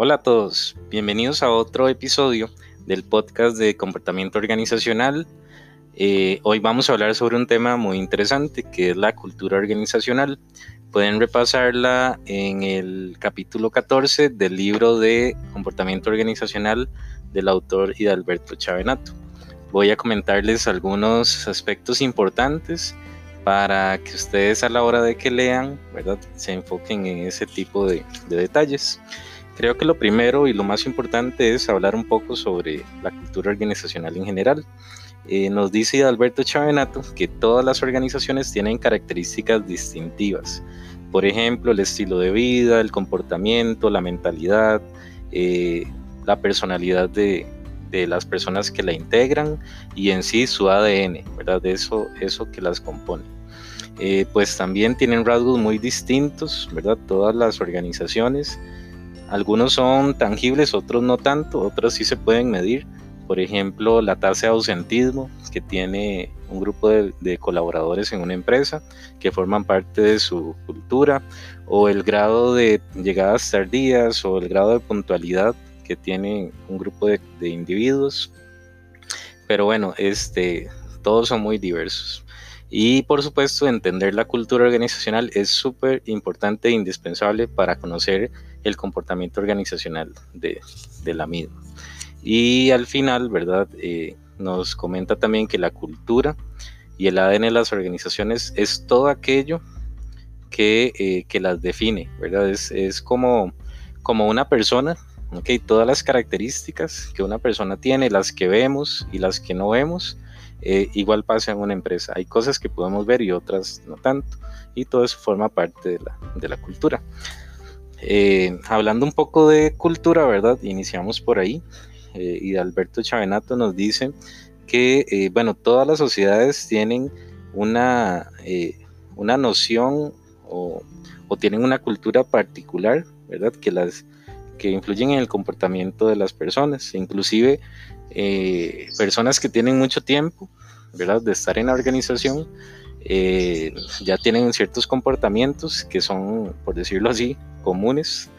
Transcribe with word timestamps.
Hola 0.00 0.14
a 0.14 0.18
todos, 0.18 0.76
bienvenidos 0.90 1.42
a 1.42 1.50
otro 1.50 1.88
episodio 1.88 2.50
del 2.86 3.02
podcast 3.02 3.56
de 3.56 3.76
comportamiento 3.76 4.38
organizacional. 4.38 5.26
Eh, 5.96 6.38
hoy 6.44 6.60
vamos 6.60 6.88
a 6.88 6.92
hablar 6.92 7.16
sobre 7.16 7.34
un 7.34 7.48
tema 7.48 7.76
muy 7.76 7.98
interesante 7.98 8.62
que 8.62 8.90
es 8.90 8.96
la 8.96 9.16
cultura 9.16 9.58
organizacional. 9.58 10.38
Pueden 10.92 11.18
repasarla 11.18 12.20
en 12.26 12.62
el 12.62 13.16
capítulo 13.18 13.70
14 13.70 14.28
del 14.28 14.54
libro 14.54 15.00
de 15.00 15.36
comportamiento 15.52 16.10
organizacional 16.10 16.88
del 17.32 17.48
autor 17.48 17.92
Hidalberto 17.98 18.54
Chavenato. 18.54 19.10
Voy 19.72 19.90
a 19.90 19.96
comentarles 19.96 20.68
algunos 20.68 21.48
aspectos 21.48 22.00
importantes 22.02 22.94
para 23.42 23.98
que 23.98 24.14
ustedes 24.14 24.62
a 24.62 24.68
la 24.68 24.84
hora 24.84 25.02
de 25.02 25.16
que 25.16 25.32
lean, 25.32 25.76
¿verdad? 25.92 26.18
Se 26.36 26.52
enfoquen 26.52 27.04
en 27.04 27.26
ese 27.26 27.46
tipo 27.46 27.84
de 27.84 28.04
detalles. 28.28 29.00
Creo 29.58 29.76
que 29.76 29.84
lo 29.84 29.98
primero 29.98 30.46
y 30.46 30.52
lo 30.52 30.62
más 30.62 30.86
importante 30.86 31.52
es 31.52 31.68
hablar 31.68 31.96
un 31.96 32.04
poco 32.04 32.36
sobre 32.36 32.84
la 33.02 33.10
cultura 33.10 33.50
organizacional 33.50 34.16
en 34.16 34.24
general. 34.24 34.64
Eh, 35.26 35.50
nos 35.50 35.72
dice 35.72 36.04
Alberto 36.04 36.44
Chavenato 36.44 37.02
que 37.16 37.26
todas 37.26 37.64
las 37.64 37.82
organizaciones 37.82 38.52
tienen 38.52 38.78
características 38.78 39.66
distintivas. 39.66 40.62
Por 41.10 41.24
ejemplo, 41.24 41.72
el 41.72 41.80
estilo 41.80 42.20
de 42.20 42.30
vida, 42.30 42.80
el 42.80 42.92
comportamiento, 42.92 43.90
la 43.90 44.00
mentalidad, 44.00 44.80
eh, 45.32 45.82
la 46.24 46.40
personalidad 46.40 47.10
de, 47.10 47.44
de, 47.90 48.06
las 48.06 48.24
personas 48.24 48.70
que 48.70 48.84
la 48.84 48.92
integran 48.92 49.58
y 49.96 50.10
en 50.10 50.22
sí 50.22 50.46
su 50.46 50.70
ADN, 50.70 51.24
¿verdad? 51.36 51.66
Eso, 51.66 52.06
eso 52.20 52.48
que 52.52 52.60
las 52.60 52.80
compone. 52.80 53.24
Eh, 53.98 54.24
pues 54.32 54.56
también 54.56 54.96
tienen 54.96 55.24
rasgos 55.24 55.58
muy 55.58 55.78
distintos, 55.78 56.68
¿verdad? 56.72 56.96
Todas 57.08 57.34
las 57.34 57.60
organizaciones 57.60 58.56
algunos 59.28 59.74
son 59.74 60.16
tangibles, 60.16 60.74
otros 60.74 61.02
no 61.02 61.18
tanto, 61.18 61.60
otros 61.60 61.94
sí 61.94 62.04
se 62.04 62.16
pueden 62.16 62.50
medir. 62.50 62.86
Por 63.26 63.40
ejemplo, 63.40 64.00
la 64.00 64.16
tasa 64.16 64.46
de 64.46 64.52
ausentismo 64.52 65.30
que 65.52 65.60
tiene 65.60 66.32
un 66.48 66.60
grupo 66.60 66.88
de, 66.88 67.38
colaboradores 67.38 68.12
en 68.12 68.20
una 68.20 68.32
empresa 68.32 68.82
que 69.20 69.30
forman 69.30 69.64
parte 69.64 70.00
de 70.00 70.18
su 70.18 70.56
cultura, 70.66 71.22
o 71.66 71.88
el 71.88 72.02
grado 72.02 72.54
de 72.54 72.80
llegadas 72.94 73.50
tardías 73.50 74.24
o 74.24 74.38
el 74.38 74.48
grado 74.48 74.72
de 74.72 74.80
puntualidad 74.80 75.54
que 75.84 75.96
tiene 75.96 76.50
un 76.68 76.78
grupo 76.78 77.06
de, 77.06 77.20
de 77.38 77.48
individuos. 77.48 78.32
Pero 79.46 79.66
bueno, 79.66 79.94
este, 79.98 80.68
todos 81.02 81.28
son 81.28 81.42
muy 81.42 81.58
diversos. 81.58 82.24
Y 82.70 83.02
por 83.02 83.22
supuesto, 83.22 83.66
entender 83.66 84.14
la 84.14 84.26
cultura 84.26 84.64
organizacional 84.64 85.30
es 85.34 85.48
súper 85.48 86.02
importante 86.06 86.68
e 86.68 86.72
indispensable 86.72 87.48
para 87.48 87.78
conocer 87.78 88.30
el 88.64 88.76
comportamiento 88.76 89.40
organizacional 89.40 90.12
de, 90.34 90.60
la 91.04 91.26
misma. 91.26 91.60
Y 92.22 92.70
al 92.70 92.86
final, 92.86 93.30
¿verdad? 93.30 93.68
Eh, 93.78 94.16
nos 94.38 94.76
comenta 94.76 95.16
también 95.16 95.46
que 95.46 95.58
la 95.58 95.70
cultura 95.70 96.36
y 96.96 97.06
el 97.06 97.18
ADN 97.18 97.42
de 97.42 97.50
las 97.50 97.72
organizaciones 97.72 98.52
es 98.56 98.86
todo 98.86 99.08
aquello 99.08 99.60
que, 100.50 100.92
eh, 100.98 101.24
que 101.28 101.40
las 101.40 101.62
define, 101.62 102.10
¿verdad? 102.20 102.48
Es, 102.48 102.70
es, 102.70 103.00
como, 103.00 103.52
como 104.02 104.26
una 104.26 104.48
persona, 104.48 104.96
¿ok? 105.32 105.50
Todas 105.64 105.86
las 105.86 106.02
características 106.02 107.12
que 107.14 107.22
una 107.22 107.38
persona 107.38 107.76
tiene, 107.76 108.10
las 108.10 108.32
que 108.32 108.48
vemos 108.48 109.06
y 109.12 109.18
las 109.18 109.40
que 109.40 109.54
no 109.54 109.70
vemos, 109.70 110.18
eh, 110.60 110.90
igual 110.94 111.24
pasa 111.24 111.52
en 111.52 111.58
una 111.58 111.72
empresa. 111.72 112.12
Hay 112.16 112.24
cosas 112.24 112.58
que 112.58 112.68
podemos 112.68 113.06
ver 113.06 113.22
y 113.22 113.30
otras 113.30 113.82
no 113.86 113.96
tanto. 113.96 114.38
Y 114.74 114.84
todo 114.84 115.04
eso 115.04 115.18
forma 115.18 115.48
parte 115.48 115.90
de 115.90 115.98
la, 116.00 116.18
de 116.36 116.48
la 116.48 116.56
cultura. 116.56 117.02
Eh, 118.02 118.58
hablando 118.68 119.04
un 119.04 119.12
poco 119.12 119.48
de 119.48 119.74
cultura, 119.74 120.26
¿verdad? 120.26 120.58
Iniciamos 120.62 121.20
por 121.20 121.38
ahí. 121.38 121.62
Eh, 122.14 122.38
y 122.40 122.56
Alberto 122.56 123.02
Chavenato 123.02 123.56
nos 123.56 123.76
dice 123.76 124.12
que, 124.66 125.30
bueno, 125.32 125.54
todas 125.54 125.86
las 125.86 125.98
sociedades 125.98 126.66
tienen 126.68 127.10
una, 127.54 128.30
una 129.16 129.36
noción 129.36 130.12
o, 130.48 130.82
o, 131.28 131.36
tienen 131.36 131.64
una 131.64 131.78
cultura 131.78 132.24
particular, 132.24 133.04
¿verdad? 133.28 133.52
Que 133.52 133.70
las 133.70 134.04
que 134.58 134.70
influyen 134.70 135.12
en 135.12 135.20
el 135.20 135.28
comportamiento 135.28 136.08
de 136.08 136.16
las 136.16 136.34
personas. 136.34 136.94
Inclusive 136.94 137.60
eh, 138.10 138.88
personas 138.98 139.40
que 139.40 139.48
tienen 139.48 139.78
mucho 139.78 140.02
tiempo, 140.02 140.50
¿verdad? 140.92 141.22
De 141.22 141.32
estar 141.32 141.56
en 141.58 141.66
la 141.66 141.72
organización, 141.72 142.46
eh, 143.04 143.74
ya 144.02 144.16
tienen 144.16 144.52
ciertos 144.52 144.86
comportamientos 144.86 145.84
que 145.84 146.00
son, 146.00 146.54
por 146.64 146.74
decirlo 146.74 147.10
así, 147.10 147.36
comunes 147.62 148.30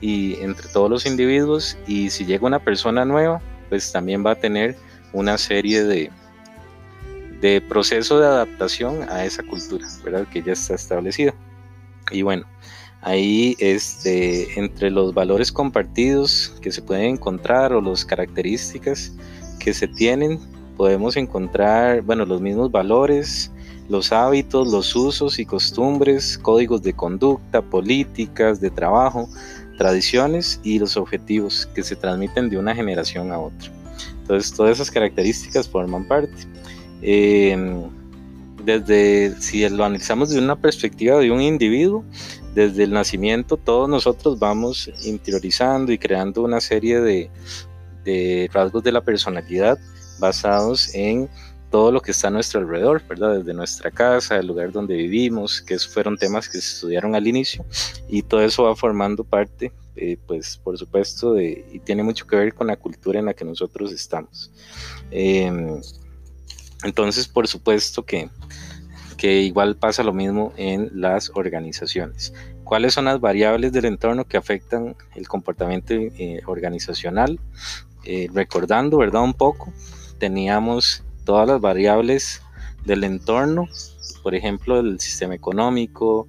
y 0.00 0.34
entre 0.40 0.68
todos 0.68 0.90
los 0.90 1.06
individuos 1.06 1.76
y 1.86 2.10
si 2.10 2.24
llega 2.24 2.46
una 2.46 2.62
persona 2.62 3.04
nueva, 3.04 3.40
pues 3.68 3.90
también 3.92 4.24
va 4.24 4.32
a 4.32 4.36
tener 4.36 4.76
una 5.12 5.38
serie 5.38 5.84
de, 5.84 6.10
de 7.40 7.60
proceso 7.60 8.18
de 8.18 8.26
adaptación 8.26 9.08
a 9.08 9.24
esa 9.24 9.42
cultura, 9.42 9.86
¿verdad? 10.04 10.26
Que 10.28 10.42
ya 10.42 10.52
está 10.52 10.74
establecida. 10.74 11.34
Y 12.10 12.22
bueno, 12.22 12.46
Ahí, 13.06 13.54
este, 13.60 14.58
entre 14.58 14.90
los 14.90 15.14
valores 15.14 15.52
compartidos 15.52 16.52
que 16.60 16.72
se 16.72 16.82
pueden 16.82 17.04
encontrar 17.04 17.72
o 17.72 17.80
las 17.80 18.04
características 18.04 19.12
que 19.60 19.72
se 19.72 19.86
tienen, 19.86 20.40
podemos 20.76 21.16
encontrar, 21.16 22.02
bueno, 22.02 22.24
los 22.24 22.40
mismos 22.40 22.72
valores, 22.72 23.52
los 23.88 24.12
hábitos, 24.12 24.68
los 24.68 24.94
usos 24.94 25.38
y 25.38 25.46
costumbres, 25.46 26.38
códigos 26.38 26.82
de 26.82 26.92
conducta, 26.92 27.62
políticas 27.62 28.60
de 28.60 28.70
trabajo, 28.70 29.28
tradiciones 29.78 30.60
y 30.62 30.78
los 30.78 30.96
objetivos 30.96 31.66
que 31.74 31.82
se 31.82 31.96
transmiten 31.96 32.48
de 32.48 32.58
una 32.58 32.74
generación 32.74 33.32
a 33.32 33.38
otra. 33.38 33.70
Entonces, 34.22 34.52
todas 34.52 34.72
esas 34.72 34.90
características 34.90 35.68
forman 35.68 36.06
parte. 36.06 36.34
Em, 37.02 37.84
desde, 38.64 39.40
si 39.40 39.68
lo 39.68 39.84
analizamos 39.84 40.30
desde 40.30 40.42
una 40.42 40.56
perspectiva 40.56 41.18
de 41.18 41.30
un 41.30 41.40
individuo, 41.40 42.04
desde 42.56 42.84
el 42.84 42.90
nacimiento 42.90 43.58
todos 43.58 43.88
nosotros 43.88 44.38
vamos 44.38 44.90
interiorizando 45.04 45.92
y 45.92 45.98
creando 45.98 46.42
una 46.42 46.60
serie 46.60 47.00
de, 47.00 47.30
rasgos 48.52 48.82
de 48.82 48.92
la 48.92 49.02
personalidad 49.02 49.78
basados 50.18 50.94
en 50.94 51.28
todo 51.70 51.92
lo 51.92 52.00
que 52.00 52.12
está 52.12 52.28
a 52.28 52.30
nuestro 52.30 52.60
alrededor, 52.60 53.02
¿verdad? 53.08 53.38
Desde 53.38 53.54
nuestra 53.54 53.90
casa, 53.90 54.36
el 54.36 54.46
lugar 54.46 54.72
donde 54.72 54.96
vivimos, 54.96 55.62
que 55.62 55.78
fueron 55.78 56.16
temas 56.16 56.48
que 56.48 56.60
se 56.60 56.74
estudiaron 56.74 57.14
al 57.14 57.26
inicio, 57.26 57.64
y 58.08 58.22
todo 58.22 58.42
eso 58.42 58.64
va 58.64 58.76
formando 58.76 59.24
parte, 59.24 59.72
eh, 59.96 60.16
pues 60.26 60.56
por 60.58 60.78
supuesto, 60.78 61.34
de, 61.34 61.66
y 61.72 61.78
tiene 61.80 62.02
mucho 62.02 62.26
que 62.26 62.36
ver 62.36 62.54
con 62.54 62.66
la 62.66 62.76
cultura 62.76 63.18
en 63.18 63.26
la 63.26 63.34
que 63.34 63.44
nosotros 63.44 63.92
estamos. 63.92 64.50
Em, 65.10 65.80
entonces, 66.84 67.26
por 67.26 67.48
supuesto 67.48 68.04
que 68.04 68.28
que 69.16 69.40
igual 69.42 69.76
pasa 69.76 70.02
lo 70.02 70.12
mismo 70.12 70.52
en 70.56 70.90
las 70.92 71.30
organizaciones. 71.34 72.32
¿Cuáles 72.64 72.94
son 72.94 73.06
las 73.06 73.20
variables 73.20 73.72
del 73.72 73.86
entorno 73.86 74.24
que 74.24 74.36
afectan 74.36 74.96
el 75.14 75.28
comportamiento 75.28 75.94
eh, 75.94 76.40
organizacional? 76.46 77.40
Eh, 78.04 78.28
recordando, 78.32 78.98
¿verdad? 78.98 79.22
Un 79.22 79.34
poco, 79.34 79.72
teníamos 80.18 81.02
todas 81.26 81.46
las 81.46 81.60
variables 81.60 82.40
del 82.86 83.04
entorno, 83.04 83.68
por 84.22 84.34
ejemplo, 84.34 84.80
el 84.80 84.98
sistema 84.98 85.34
económico, 85.34 86.26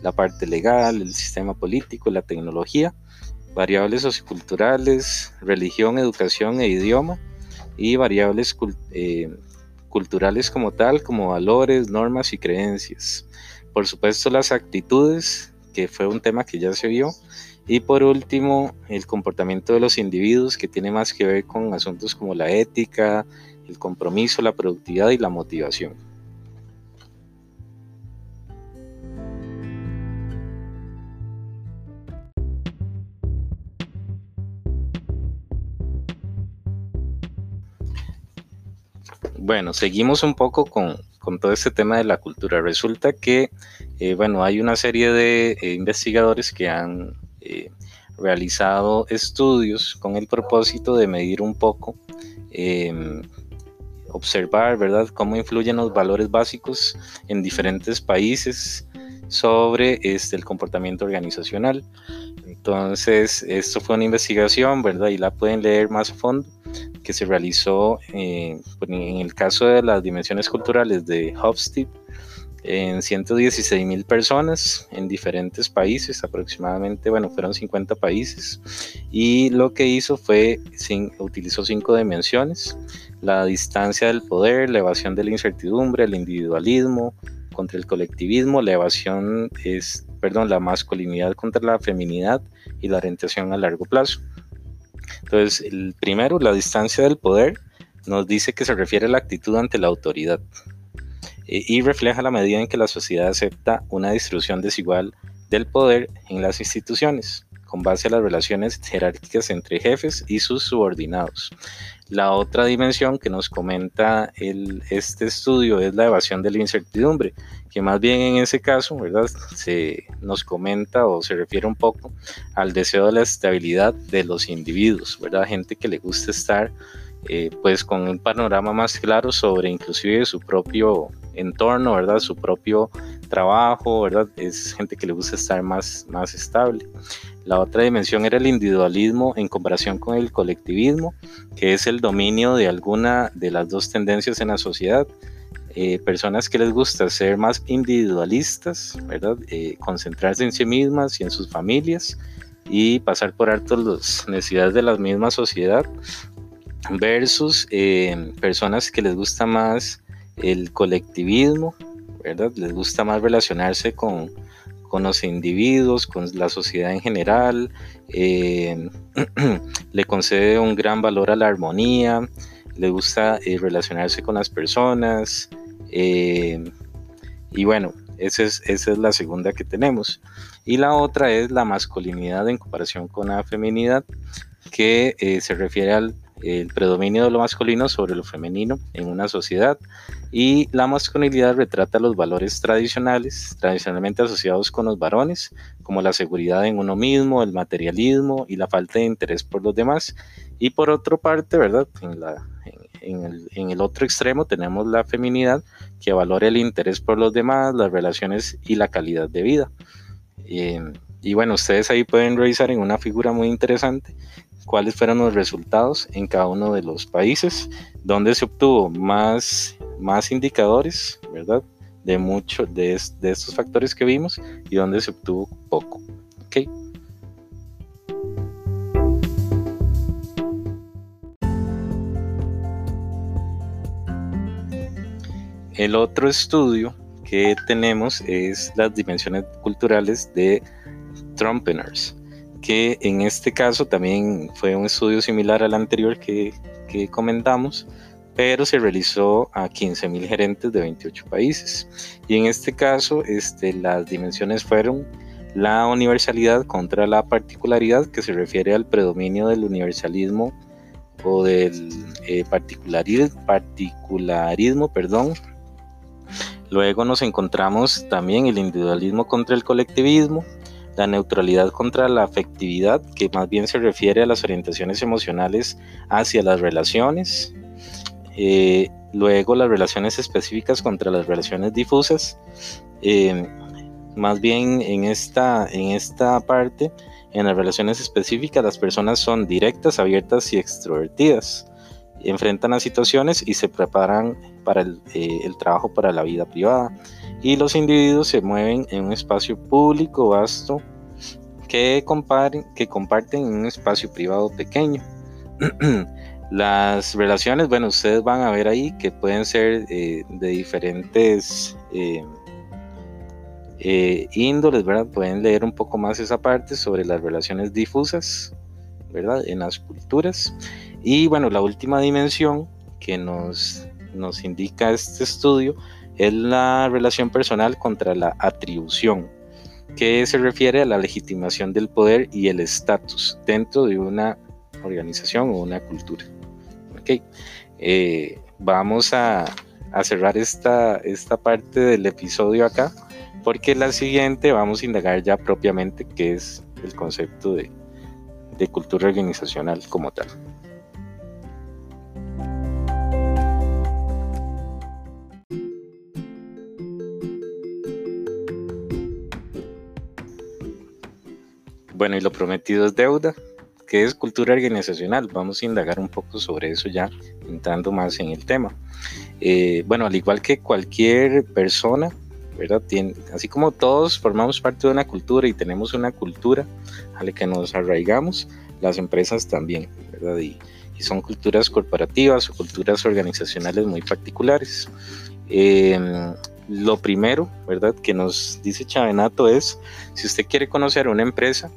la 0.00 0.12
parte 0.12 0.46
legal, 0.46 1.02
el 1.02 1.12
sistema 1.12 1.52
político, 1.52 2.10
la 2.10 2.22
tecnología, 2.22 2.94
variables 3.54 4.00
socioculturales, 4.02 5.34
religión, 5.42 5.98
educación 5.98 6.62
e 6.62 6.68
idioma, 6.68 7.18
y 7.76 7.96
variables 7.96 8.56
eh, 8.92 9.28
culturales 9.88 10.50
como 10.50 10.72
tal, 10.72 11.02
como 11.02 11.28
valores, 11.28 11.90
normas 11.90 12.32
y 12.32 12.38
creencias. 12.38 13.26
Por 13.72 13.86
supuesto 13.86 14.30
las 14.30 14.52
actitudes, 14.52 15.52
que 15.74 15.88
fue 15.88 16.06
un 16.06 16.20
tema 16.20 16.44
que 16.44 16.58
ya 16.58 16.72
se 16.72 16.88
vio. 16.88 17.10
Y 17.68 17.80
por 17.80 18.02
último, 18.02 18.74
el 18.88 19.06
comportamiento 19.06 19.74
de 19.74 19.80
los 19.80 19.98
individuos, 19.98 20.56
que 20.56 20.68
tiene 20.68 20.90
más 20.90 21.12
que 21.12 21.26
ver 21.26 21.44
con 21.44 21.74
asuntos 21.74 22.14
como 22.14 22.34
la 22.34 22.48
ética, 22.48 23.26
el 23.68 23.78
compromiso, 23.78 24.42
la 24.42 24.52
productividad 24.52 25.10
y 25.10 25.18
la 25.18 25.28
motivación. 25.28 25.94
Bueno, 39.46 39.72
seguimos 39.74 40.24
un 40.24 40.34
poco 40.34 40.64
con, 40.64 40.98
todo 41.40 41.52
este 41.52 41.70
tema 41.70 41.98
de 41.98 42.04
la 42.04 42.16
cultura. 42.16 42.60
Resulta 42.60 43.12
que, 43.12 43.50
eh, 44.00 44.14
bueno, 44.14 44.42
hay 44.42 44.60
una 44.60 44.74
serie 44.74 45.12
de 45.12 45.56
eh, 45.62 45.74
investigadores 45.74 46.52
que 46.52 46.68
han 46.68 47.14
eh, 47.40 47.70
realizado 48.18 49.06
estudios 49.08 49.94
con 49.94 50.16
el 50.16 50.26
propósito 50.26 50.96
de 50.96 51.06
medir 51.06 51.42
un 51.42 51.54
poco, 51.54 51.94
em, 52.50 53.22
observar, 54.16 54.76
¿verdad?, 54.76 55.08
cómo 55.08 55.36
influyen 55.36 55.76
los 55.76 55.92
valores 55.92 56.30
básicos 56.30 56.96
en 57.28 57.42
diferentes 57.42 58.00
países 58.00 58.86
sobre 59.28 59.98
este, 60.02 60.36
el 60.36 60.44
comportamiento 60.44 61.04
organizacional. 61.04 61.84
Entonces, 62.46 63.42
esto 63.42 63.80
fue 63.80 63.96
una 63.96 64.04
investigación, 64.04 64.82
¿verdad? 64.82 65.08
Y 65.08 65.18
la 65.18 65.30
pueden 65.30 65.62
leer 65.62 65.90
más 65.90 66.10
a 66.10 66.14
fondo, 66.14 66.46
que 67.02 67.12
se 67.12 67.24
realizó 67.24 67.98
eh, 68.12 68.60
pues, 68.78 68.90
en 68.90 69.18
el 69.18 69.34
caso 69.34 69.66
de 69.66 69.82
las 69.82 70.02
dimensiones 70.02 70.48
culturales 70.48 71.06
de 71.06 71.34
Hofstede 71.40 71.88
en 72.66 73.00
116 73.00 73.86
mil 73.86 74.04
personas 74.04 74.88
en 74.90 75.08
diferentes 75.08 75.68
países, 75.68 76.24
aproximadamente, 76.24 77.10
bueno, 77.10 77.30
fueron 77.30 77.54
50 77.54 77.94
países. 77.94 78.60
Y 79.10 79.50
lo 79.50 79.72
que 79.72 79.86
hizo 79.86 80.16
fue, 80.16 80.60
sin, 80.74 81.12
utilizó 81.18 81.64
cinco 81.64 81.96
dimensiones, 81.96 82.76
la 83.20 83.44
distancia 83.44 84.08
del 84.08 84.22
poder, 84.22 84.70
la 84.70 84.80
evasión 84.80 85.14
de 85.14 85.24
la 85.24 85.30
incertidumbre, 85.30 86.04
el 86.04 86.14
individualismo 86.14 87.14
contra 87.54 87.78
el 87.78 87.86
colectivismo, 87.86 88.60
la 88.60 88.72
evasión 88.72 89.50
es, 89.64 90.06
perdón, 90.20 90.50
la 90.50 90.60
masculinidad 90.60 91.32
contra 91.32 91.62
la 91.62 91.78
feminidad 91.78 92.42
y 92.80 92.88
la 92.88 92.98
orientación 92.98 93.52
a 93.52 93.56
largo 93.56 93.84
plazo. 93.84 94.20
Entonces, 95.22 95.60
el 95.60 95.94
primero, 95.98 96.38
la 96.38 96.52
distancia 96.52 97.04
del 97.04 97.16
poder, 97.16 97.58
nos 98.06 98.26
dice 98.26 98.52
que 98.52 98.64
se 98.64 98.74
refiere 98.74 99.06
a 99.06 99.08
la 99.08 99.18
actitud 99.18 99.56
ante 99.56 99.78
la 99.78 99.86
autoridad 99.88 100.40
y 101.46 101.80
refleja 101.82 102.22
la 102.22 102.30
medida 102.30 102.58
en 102.58 102.66
que 102.66 102.76
la 102.76 102.88
sociedad 102.88 103.28
acepta 103.28 103.82
una 103.88 104.10
distribución 104.10 104.60
desigual 104.60 105.14
del 105.50 105.66
poder 105.66 106.10
en 106.28 106.42
las 106.42 106.60
instituciones, 106.60 107.46
con 107.64 107.82
base 107.82 108.08
a 108.08 108.12
las 108.12 108.22
relaciones 108.22 108.80
jerárquicas 108.82 109.50
entre 109.50 109.80
jefes 109.80 110.24
y 110.26 110.40
sus 110.40 110.64
subordinados. 110.64 111.50
La 112.08 112.32
otra 112.32 112.64
dimensión 112.64 113.18
que 113.18 113.30
nos 113.30 113.48
comenta 113.48 114.32
el, 114.36 114.82
este 114.90 115.26
estudio 115.26 115.80
es 115.80 115.94
la 115.94 116.06
evasión 116.06 116.40
de 116.40 116.52
la 116.52 116.58
incertidumbre, 116.58 117.34
que 117.70 117.82
más 117.82 117.98
bien 118.00 118.20
en 118.20 118.36
ese 118.36 118.60
caso, 118.60 118.96
¿verdad? 118.96 119.26
Se 119.54 120.04
nos 120.20 120.44
comenta 120.44 121.06
o 121.06 121.20
se 121.20 121.34
refiere 121.34 121.66
un 121.66 121.74
poco 121.74 122.12
al 122.54 122.72
deseo 122.72 123.06
de 123.06 123.12
la 123.12 123.22
estabilidad 123.22 123.92
de 123.92 124.22
los 124.22 124.48
individuos, 124.48 125.18
¿verdad? 125.20 125.46
Gente 125.46 125.74
que 125.74 125.88
le 125.88 125.98
gusta 125.98 126.30
estar 126.30 126.72
eh, 127.28 127.50
pues 127.60 127.84
con 127.84 128.08
un 128.08 128.20
panorama 128.20 128.72
más 128.72 129.00
claro 129.00 129.32
sobre 129.32 129.68
inclusive 129.68 130.24
su 130.24 130.38
propio 130.38 131.08
entorno, 131.36 131.94
¿verdad? 131.94 132.18
Su 132.18 132.34
propio 132.34 132.90
trabajo, 133.28 134.02
¿verdad? 134.02 134.28
Es 134.36 134.74
gente 134.74 134.96
que 134.96 135.06
le 135.06 135.12
gusta 135.12 135.36
estar 135.36 135.62
más, 135.62 136.06
más 136.08 136.34
estable. 136.34 136.88
La 137.44 137.60
otra 137.60 137.82
dimensión 137.82 138.24
era 138.24 138.38
el 138.38 138.46
individualismo 138.46 139.32
en 139.36 139.48
comparación 139.48 139.98
con 139.98 140.16
el 140.16 140.32
colectivismo, 140.32 141.14
que 141.54 141.74
es 141.74 141.86
el 141.86 142.00
dominio 142.00 142.56
de 142.56 142.68
alguna 142.68 143.30
de 143.34 143.50
las 143.50 143.68
dos 143.68 143.90
tendencias 143.90 144.40
en 144.40 144.48
la 144.48 144.58
sociedad. 144.58 145.06
Eh, 145.78 145.98
personas 145.98 146.48
que 146.48 146.58
les 146.58 146.72
gusta 146.72 147.08
ser 147.10 147.36
más 147.36 147.62
individualistas, 147.66 148.98
¿verdad? 149.04 149.36
Eh, 149.48 149.76
concentrarse 149.78 150.42
en 150.42 150.50
sí 150.50 150.64
mismas 150.64 151.20
y 151.20 151.24
en 151.24 151.30
sus 151.30 151.50
familias 151.50 152.18
y 152.68 152.98
pasar 153.00 153.34
por 153.34 153.50
alto 153.50 153.76
las 153.76 154.26
necesidades 154.26 154.74
de 154.74 154.82
la 154.82 154.96
misma 154.96 155.30
sociedad 155.30 155.84
versus 156.90 157.66
eh, 157.70 158.32
personas 158.40 158.90
que 158.90 159.02
les 159.02 159.14
gusta 159.14 159.46
más 159.46 160.02
el 160.36 160.72
colectivismo, 160.72 161.74
¿verdad? 162.22 162.52
Les 162.56 162.72
gusta 162.72 163.04
más 163.04 163.22
relacionarse 163.22 163.92
con, 163.92 164.30
los 164.98 165.24
individuos, 165.24 166.06
con 166.06 166.26
la 166.38 166.48
sociedad 166.48 166.90
en 166.90 167.00
general, 167.00 167.70
eh, 168.08 168.88
le 169.92 170.04
concede 170.04 170.58
un 170.58 170.74
gran 170.74 171.02
valor 171.02 171.30
a 171.30 171.36
la 171.36 171.48
armonía, 171.48 172.26
le 172.76 172.88
gusta 172.88 173.38
eh, 173.44 173.58
relacionarse 173.58 174.22
con 174.22 174.36
las 174.36 174.48
personas, 174.48 175.50
eh, 175.90 176.64
y 177.50 177.64
bueno, 177.64 177.92
esa 178.16 178.44
es, 178.44 178.62
esa 178.64 178.92
es 178.92 178.96
la 178.96 179.12
segunda 179.12 179.52
que 179.52 179.64
tenemos. 179.64 180.22
Y 180.64 180.78
la 180.78 180.94
otra 180.94 181.30
es 181.30 181.50
la 181.50 181.66
masculinidad 181.66 182.48
en 182.48 182.56
comparación 182.56 183.06
con 183.06 183.28
la 183.28 183.44
feminidad, 183.44 184.02
que 184.70 185.38
se 185.42 185.54
refiere 185.54 185.92
al 185.92 186.14
el 186.42 186.68
predominio 186.68 187.24
de 187.24 187.30
lo 187.30 187.38
masculino 187.38 187.88
sobre 187.88 188.14
lo 188.14 188.22
femenino 188.22 188.78
en 188.92 189.08
una 189.08 189.26
sociedad 189.28 189.78
y 190.30 190.68
la 190.72 190.86
masculinidad 190.86 191.56
retrata 191.56 191.98
los 191.98 192.14
valores 192.14 192.60
tradicionales, 192.60 193.56
tradicionalmente 193.58 194.22
asociados 194.22 194.70
con 194.70 194.86
los 194.86 194.98
varones, 194.98 195.54
como 195.82 196.02
la 196.02 196.12
seguridad 196.12 196.66
en 196.66 196.78
uno 196.78 196.94
mismo, 196.96 197.42
el 197.42 197.52
materialismo 197.52 198.44
y 198.48 198.56
la 198.56 198.66
falta 198.66 198.98
de 198.98 199.06
interés 199.06 199.44
por 199.44 199.62
los 199.62 199.74
demás. 199.74 200.14
Y 200.58 200.70
por 200.70 200.90
otra 200.90 201.16
parte, 201.16 201.56
¿verdad? 201.56 201.88
En, 203.00 203.70
el, 203.70 203.80
otro 203.80 204.04
extremo 204.04 204.46
tenemos 204.46 204.86
la 204.86 205.04
feminidad 205.04 205.62
que 206.00 206.12
valora 206.12 206.48
el 206.48 206.56
interés 206.56 207.00
por 207.00 207.18
los 207.18 207.32
demás, 207.32 207.74
las 207.74 207.92
relaciones 207.92 208.58
y 208.66 208.74
la 208.74 208.88
calidad 208.88 209.30
de 209.30 209.42
vida. 209.42 209.70
Eh, 210.44 210.80
y 211.22 211.34
bueno, 211.34 211.54
ustedes 211.54 211.90
ahí 211.90 212.04
pueden 212.04 212.36
revisar 212.36 212.70
en 212.70 212.80
una 212.80 212.98
figura 212.98 213.32
muy 213.32 213.48
interesante 213.48 214.14
cuáles 214.66 214.96
fueron 214.96 215.18
los 215.18 215.32
resultados 215.32 216.08
en 216.12 216.26
cada 216.26 216.48
uno 216.48 216.74
de 216.74 216.82
los 216.82 217.06
países, 217.06 217.70
donde 218.04 218.34
se 218.34 218.44
obtuvo 218.44 218.90
más, 218.90 219.76
más 219.98 220.30
indicadores, 220.30 221.18
¿verdad? 221.32 221.62
De 222.04 222.18
muchos 222.18 222.72
de, 222.74 222.94
estos 222.94 223.54
factores 223.54 223.94
que 223.94 224.04
vimos 224.04 224.40
y 224.68 224.76
donde 224.76 225.00
se 225.00 225.12
obtuvo 225.12 225.48
poco. 225.70 226.00
¿ok? 226.46 226.68
El 235.74 235.94
otro 235.94 236.28
estudio 236.28 236.94
que 237.24 237.54
tenemos 237.66 238.20
es 238.22 238.72
las 238.76 238.94
dimensiones 238.94 239.44
culturales 239.62 240.32
de 240.34 240.62
Trumpeners 241.36 242.15
que 242.66 242.98
en 243.00 243.20
este 243.20 243.52
caso 243.52 243.86
también 243.86 244.50
fue 244.54 244.74
un 244.74 244.86
estudio 244.86 245.22
similar 245.22 245.62
al 245.62 245.72
anterior 245.72 246.18
que, 246.18 246.52
que 246.88 247.06
comentamos, 247.06 247.86
pero 248.34 248.66
se 248.66 248.80
realizó 248.80 249.48
a 249.52 249.68
15.000 249.68 250.26
gerentes 250.26 250.72
de 250.72 250.80
28 250.80 251.26
países. 251.26 251.88
Y 252.26 252.36
en 252.36 252.46
este 252.46 252.72
caso, 252.72 253.22
este, 253.22 253.72
las 253.72 254.06
dimensiones 254.06 254.64
fueron 254.64 255.06
la 255.54 255.86
universalidad 255.86 256.66
contra 256.66 257.06
la 257.06 257.24
particularidad, 257.24 258.06
que 258.06 258.20
se 258.20 258.32
refiere 258.32 258.74
al 258.74 258.84
predominio 258.84 259.46
del 259.46 259.62
universalismo 259.62 260.52
o 261.24 261.44
del 261.44 261.88
eh, 262.26 262.44
particularismo, 262.50 263.46
particularismo 263.46 264.92
perdón. 264.92 265.34
Luego 266.68 267.04
nos 267.04 267.22
encontramos 267.22 268.06
también 268.10 268.46
el 268.48 268.58
individualismo 268.58 269.26
contra 269.28 269.54
el 269.54 269.62
colectivismo, 269.62 270.44
la 270.96 271.06
neutralidad 271.06 271.70
contra 271.70 272.08
la 272.08 272.24
afectividad, 272.24 273.02
que 273.14 273.28
más 273.32 273.48
bien 273.48 273.68
se 273.68 273.78
refiere 273.78 274.22
a 274.22 274.26
las 274.26 274.42
orientaciones 274.44 275.02
emocionales 275.02 275.78
hacia 276.08 276.42
las 276.42 276.60
relaciones. 276.60 277.54
Eh, 278.36 278.88
luego 279.12 279.54
las 279.54 279.68
relaciones 279.68 280.18
específicas 280.18 280.82
contra 280.82 281.10
las 281.10 281.26
relaciones 281.26 281.72
difusas. 281.72 282.38
Eh, 283.02 283.46
más 284.16 284.40
bien 284.40 284.80
en 284.80 285.04
esta, 285.04 285.68
en 285.70 285.90
esta 285.90 286.40
parte, 286.40 286.90
en 287.32 287.46
las 287.46 287.56
relaciones 287.56 288.00
específicas, 288.00 288.64
las 288.64 288.78
personas 288.78 289.18
son 289.18 289.46
directas, 289.46 289.98
abiertas 289.98 290.52
y 290.52 290.58
extrovertidas. 290.58 291.70
Enfrentan 292.20 292.70
las 292.70 292.82
situaciones 292.82 293.46
y 293.46 293.52
se 293.52 293.68
preparan 293.68 294.36
para 294.64 294.80
el, 294.80 295.00
eh, 295.14 295.40
el 295.44 295.56
trabajo 295.58 295.92
para 295.92 296.12
la 296.12 296.22
vida 296.22 296.46
privada 296.46 296.90
y 297.42 297.56
los 297.56 297.74
individuos 297.74 298.28
se 298.28 298.40
mueven 298.40 298.86
en 298.90 299.04
un 299.04 299.12
espacio 299.12 299.56
público 299.56 300.28
vasto 300.28 300.80
que, 301.68 302.04
que 302.74 302.86
comparten 302.86 303.44
un 303.44 303.66
espacio 303.66 304.10
privado 304.12 304.50
pequeño. 304.50 305.02
Las 306.50 307.14
relaciones, 307.14 307.68
bueno, 307.68 307.88
ustedes 307.88 308.22
van 308.22 308.42
a 308.42 308.50
ver 308.52 308.68
ahí 308.68 308.96
que 308.98 309.10
pueden 309.10 309.44
ser 309.44 309.84
eh, 309.88 310.22
de 310.28 310.48
diferentes 310.48 311.76
eh, 311.92 312.24
eh, 313.80 314.28
índoles, 314.32 314.84
¿verdad? 314.84 315.06
Pueden 315.06 315.42
leer 315.42 315.64
un 315.64 315.72
poco 315.72 315.98
más 315.98 316.20
esa 316.20 316.40
parte 316.40 316.76
sobre 316.76 317.04
las 317.04 317.20
relaciones 317.20 317.72
difusas, 317.72 318.54
¿verdad? 319.12 319.42
En 319.46 319.58
las 319.58 319.80
culturas. 319.80 320.54
Y 321.02 321.26
bueno, 321.26 321.50
la 321.50 321.60
última 321.60 322.00
dimensión 322.00 322.68
que 323.00 323.18
nos, 323.18 323.88
nos 324.14 324.44
indica 324.44 324.92
este 324.92 325.24
estudio 325.24 325.74
es 326.18 326.32
la 326.32 326.88
relación 326.88 327.30
personal 327.30 327.78
contra 327.78 328.14
la 328.14 328.36
atribución, 328.38 329.28
que 329.96 330.26
se 330.26 330.38
refiere 330.38 330.82
a 330.82 330.84
la 330.84 330.98
legitimación 330.98 331.72
del 331.72 331.88
poder 331.88 332.28
y 332.32 332.48
el 332.48 332.60
estatus 332.60 333.38
dentro 333.46 333.86
de 333.86 333.98
una 333.98 334.38
organización 334.82 335.50
o 335.50 335.58
una 335.58 335.80
cultura. 335.80 336.24
Okay. 337.00 337.22
Eh, 337.78 338.38
vamos 338.58 339.12
a, 339.12 339.44
cerrar 340.02 340.36
esta, 340.36 340.96
esta 340.96 341.36
parte 341.38 341.80
del 341.80 342.04
episodio 342.04 342.66
acá, 342.66 342.92
porque 343.42 343.74
la 343.74 343.92
siguiente 343.92 344.52
vamos 344.52 344.82
a 344.82 344.86
indagar 344.86 345.22
ya 345.22 345.36
propiamente 345.38 346.04
qué 346.04 346.32
es 346.32 346.64
el 346.82 346.94
concepto 346.94 347.54
de 347.54 347.70
cultura 348.68 349.08
organizacional 349.08 349.80
como 349.88 350.10
tal. 350.10 350.26
Bueno, 361.96 362.14
y 362.14 362.20
lo 362.20 362.30
prometido 362.30 362.84
es 362.84 362.94
deuda. 362.94 363.34
¿Qué 363.88 364.04
es 364.04 364.14
cultura 364.14 364.52
organizacional? 364.52 365.28
Vamos 365.32 365.62
a 365.62 365.64
indagar 365.64 365.98
un 365.98 366.08
poco 366.08 366.38
sobre 366.38 366.70
eso 366.70 366.90
ya, 366.90 367.08
entrando 367.48 367.90
más 367.90 368.20
en 368.20 368.32
el 368.32 368.44
tema. 368.44 368.76
Eh, 369.40 369.82
bueno, 369.86 370.04
al 370.04 370.14
igual 370.14 370.42
que 370.42 370.58
cualquier 370.58 371.44
persona, 371.44 372.10
¿verdad? 372.58 372.82
Tiene, 372.86 373.14
así 373.32 373.48
como 373.48 373.72
todos 373.72 374.18
formamos 374.18 374.60
parte 374.60 374.86
de 374.86 374.92
una 374.92 375.06
cultura 375.06 375.48
y 375.48 375.54
tenemos 375.54 375.94
una 375.94 376.12
cultura 376.12 376.66
a 377.14 377.24
la 377.24 377.32
que 377.32 377.46
nos 377.46 377.74
arraigamos, 377.74 378.46
las 378.82 378.98
empresas 378.98 379.46
también, 379.46 379.88
¿verdad? 380.12 380.36
Y, 380.36 380.58
son 380.98 381.20
culturas 381.20 381.68
corporativas 381.68 382.48
o 382.48 382.54
culturas 382.54 383.04
organizacionales 383.04 383.86
muy 383.86 384.00
particulares. 384.00 384.88
Em, 385.48 386.34
lo 386.68 386.96
primero, 386.96 387.50
¿verdad? 387.68 387.94
Que 387.94 388.14
nos 388.14 388.60
dice 388.62 388.86
Chavenato 388.86 389.46
es, 389.46 389.78
si 390.14 390.26
usted 390.26 390.46
quiere 390.46 390.70
conocer 390.70 391.08
una 391.08 391.22
empresa, 391.22 391.70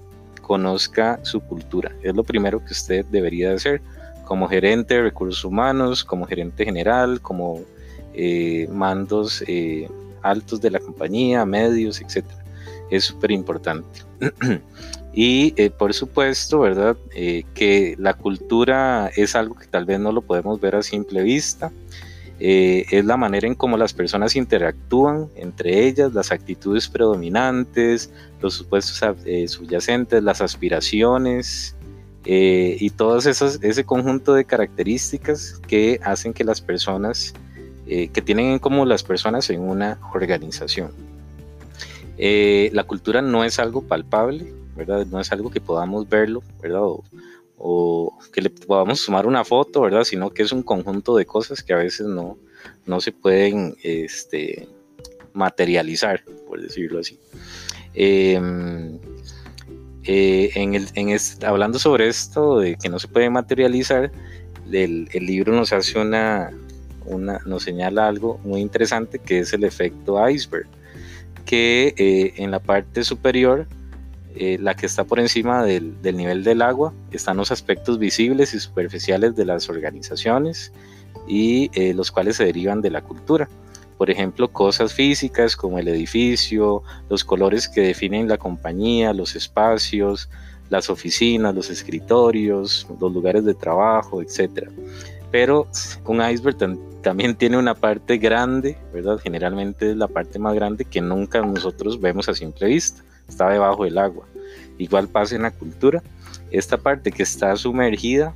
conozca 0.49 1.19
su 1.21 1.41
cultura. 1.41 1.91
Es 2.01 2.15
lo 2.15 2.23
primero 2.23 2.57
que 2.65 2.73
usted 2.73 3.05
debería 3.11 3.53
hacer 3.53 3.83
como 4.25 4.47
gerente 4.47 4.95
de 4.95 5.03
recursos 5.03 5.45
humanos, 5.45 6.03
como 6.03 6.25
gerente 6.25 6.65
general, 6.65 7.21
como 7.21 7.61
eh, 8.15 8.67
mandos 8.71 9.43
eh, 9.45 9.87
altos 10.23 10.59
de 10.59 10.71
la 10.71 10.79
compañía, 10.79 11.45
medios, 11.45 12.01
etc. 12.01 12.25
Es 12.89 13.03
súper 13.03 13.29
importante. 13.29 14.01
y 15.13 15.53
eh, 15.55 15.69
por 15.69 15.93
supuesto, 15.93 16.61
¿verdad? 16.61 16.97
que 17.53 17.95
la 17.99 18.15
cultura 18.15 19.11
es 19.15 19.35
algo 19.35 19.53
que 19.53 19.67
tal 19.67 19.85
vez 19.85 19.99
no 19.99 20.11
lo 20.11 20.23
podemos 20.23 20.59
ver 20.59 20.77
a 20.77 20.81
simple 20.81 21.21
vista. 21.21 21.71
Es 22.39 23.03
la 23.03 23.17
manera 23.17 23.47
en 23.47 23.55
cómo 23.55 23.75
las 23.75 23.93
personas 23.93 24.35
interactúan 24.35 25.27
entre 25.35 25.85
ellas, 25.85 26.13
las 26.13 26.31
actitudes 26.31 26.87
predominantes, 26.87 28.11
los 28.41 28.53
supuestos 28.53 29.03
subyacentes, 29.47 30.23
las 30.23 30.39
aspiraciones, 30.39 31.75
eh, 32.25 32.77
y 32.79 32.91
esas, 33.25 33.59
ese 33.63 33.85
conjunto 33.85 34.33
de 34.33 34.45
características 34.45 35.59
que 35.67 35.99
hacen 36.03 36.33
que 36.33 36.43
las 36.43 36.61
personas, 36.61 37.33
eh, 37.87 38.09
que 38.09 38.21
tienen 38.21 38.47
en 38.47 38.59
común 38.59 38.89
las 38.89 39.03
personas 39.03 39.49
en 39.49 39.61
una 39.61 39.99
organización. 40.13 40.91
Eh, 42.17 42.69
la 42.73 42.83
cultura 42.83 43.21
no 43.21 43.43
es 43.43 43.57
algo 43.57 43.81
palpable, 43.81 44.53
¿verdad? 44.75 45.05
No 45.07 45.19
es 45.19 45.31
algo 45.31 45.49
que 45.49 45.61
podamos 45.61 46.07
verlo, 46.09 46.43
¿verdad? 46.61 46.83
O, 46.83 47.03
que 48.31 48.41
le 48.41 48.49
podamos 48.49 48.99
sumar 48.99 49.27
una 49.27 49.43
foto, 49.43 49.81
¿verdad? 49.81 50.03
Sino 50.03 50.31
que 50.31 50.43
es 50.43 50.51
un 50.51 50.63
conjunto 50.63 51.15
de 51.15 51.25
cosas 51.25 51.61
que 51.61 51.73
a 51.73 51.77
veces 51.77 52.07
no, 52.07 52.37
no 52.85 53.01
se 53.01 53.11
pueden 53.11 53.75
este, 53.83 54.67
materializar, 55.33 56.23
por 56.47 56.61
decirlo 56.61 56.99
así. 56.99 57.19
Eh, 57.93 58.39
en 60.03 60.75
el, 60.75 60.87
en 60.95 61.17
hablando 61.45 61.77
sobre 61.77 62.07
esto 62.07 62.59
de 62.59 62.77
que 62.77 62.89
no 62.89 62.97
se 62.99 63.07
puede 63.07 63.29
materializar, 63.29 64.11
el, 64.71 65.09
el 65.11 65.25
libro 65.25 65.53
nos 65.53 65.73
hace 65.73 65.99
una, 65.99 66.51
una, 67.05 67.39
nos 67.45 67.63
señala 67.63 68.07
algo 68.07 68.39
muy 68.43 68.61
interesante 68.61 69.19
que 69.19 69.39
es 69.39 69.53
el 69.53 69.63
efecto 69.63 70.27
iceberg, 70.27 70.67
que 71.45 71.93
eh, 71.97 72.33
en 72.37 72.51
la 72.51 72.59
parte 72.59 73.03
superior, 73.03 73.67
eh, 74.39 74.57
la 74.59 74.75
que 74.75 74.87
está 74.87 75.03
por 75.03 75.19
encima 75.19 75.63
del, 75.63 76.01
del, 76.01 76.17
nivel 76.17 76.43
del 76.43 76.63
agua, 76.63 76.93
están 77.11 77.37
los 77.37 77.51
aspectos 77.51 77.99
visibles 77.99 78.55
y 78.55 78.59
superficiales 78.59 79.35
de 79.35 79.45
las 79.45 79.69
organizaciones 79.69 80.73
y 81.27 81.69
los 81.93 82.11
cuales 82.11 82.37
se 82.37 82.45
derivan 82.45 82.81
de 82.81 82.89
la 82.89 83.03
cultura 83.03 83.47
por 83.99 84.09
ejemplo, 84.09 84.47
cosas 84.47 84.93
físicas 84.93 85.57
como 85.57 85.77
el 85.77 85.89
edificio, 85.89 86.83
los 87.09 87.25
colores 87.25 87.67
que 87.67 87.81
definen 87.81 88.29
la 88.29 88.37
compañía, 88.37 89.11
los 89.11 89.35
espacios, 89.35 90.29
las 90.69 90.89
oficinas, 90.89 91.53
los 91.53 91.69
escritorios, 91.69 92.87
los 92.97 93.11
lugares 93.11 93.43
de 93.43 93.53
trabajo, 93.53 94.21
etc. 94.21 94.69
Pero 95.31 95.67
un 96.05 96.21
iceberg 96.21 96.57
también 97.01 97.35
tiene 97.35 97.57
una 97.57 97.75
parte 97.75 98.17
grande, 98.17 98.77
¿verdad? 98.93 99.19
Generalmente 99.19 99.91
es 99.91 99.97
la 99.97 100.07
parte 100.07 100.39
más 100.39 100.55
grande 100.55 100.85
que 100.85 101.01
nunca 101.01 101.41
nosotros 101.41 101.99
vemos 101.99 102.27
a 102.29 102.33
simple 102.33 102.67
vista, 102.67 103.03
está 103.27 103.49
debajo 103.49 103.83
del 103.83 103.97
agua. 103.97 104.25
Igual 104.77 105.07
pasa 105.07 105.35
en 105.35 105.43
la 105.43 105.51
cultura. 105.51 106.01
Esta 106.51 106.77
parte 106.77 107.11
que 107.11 107.23
está 107.23 107.55
sumergida 107.55 108.33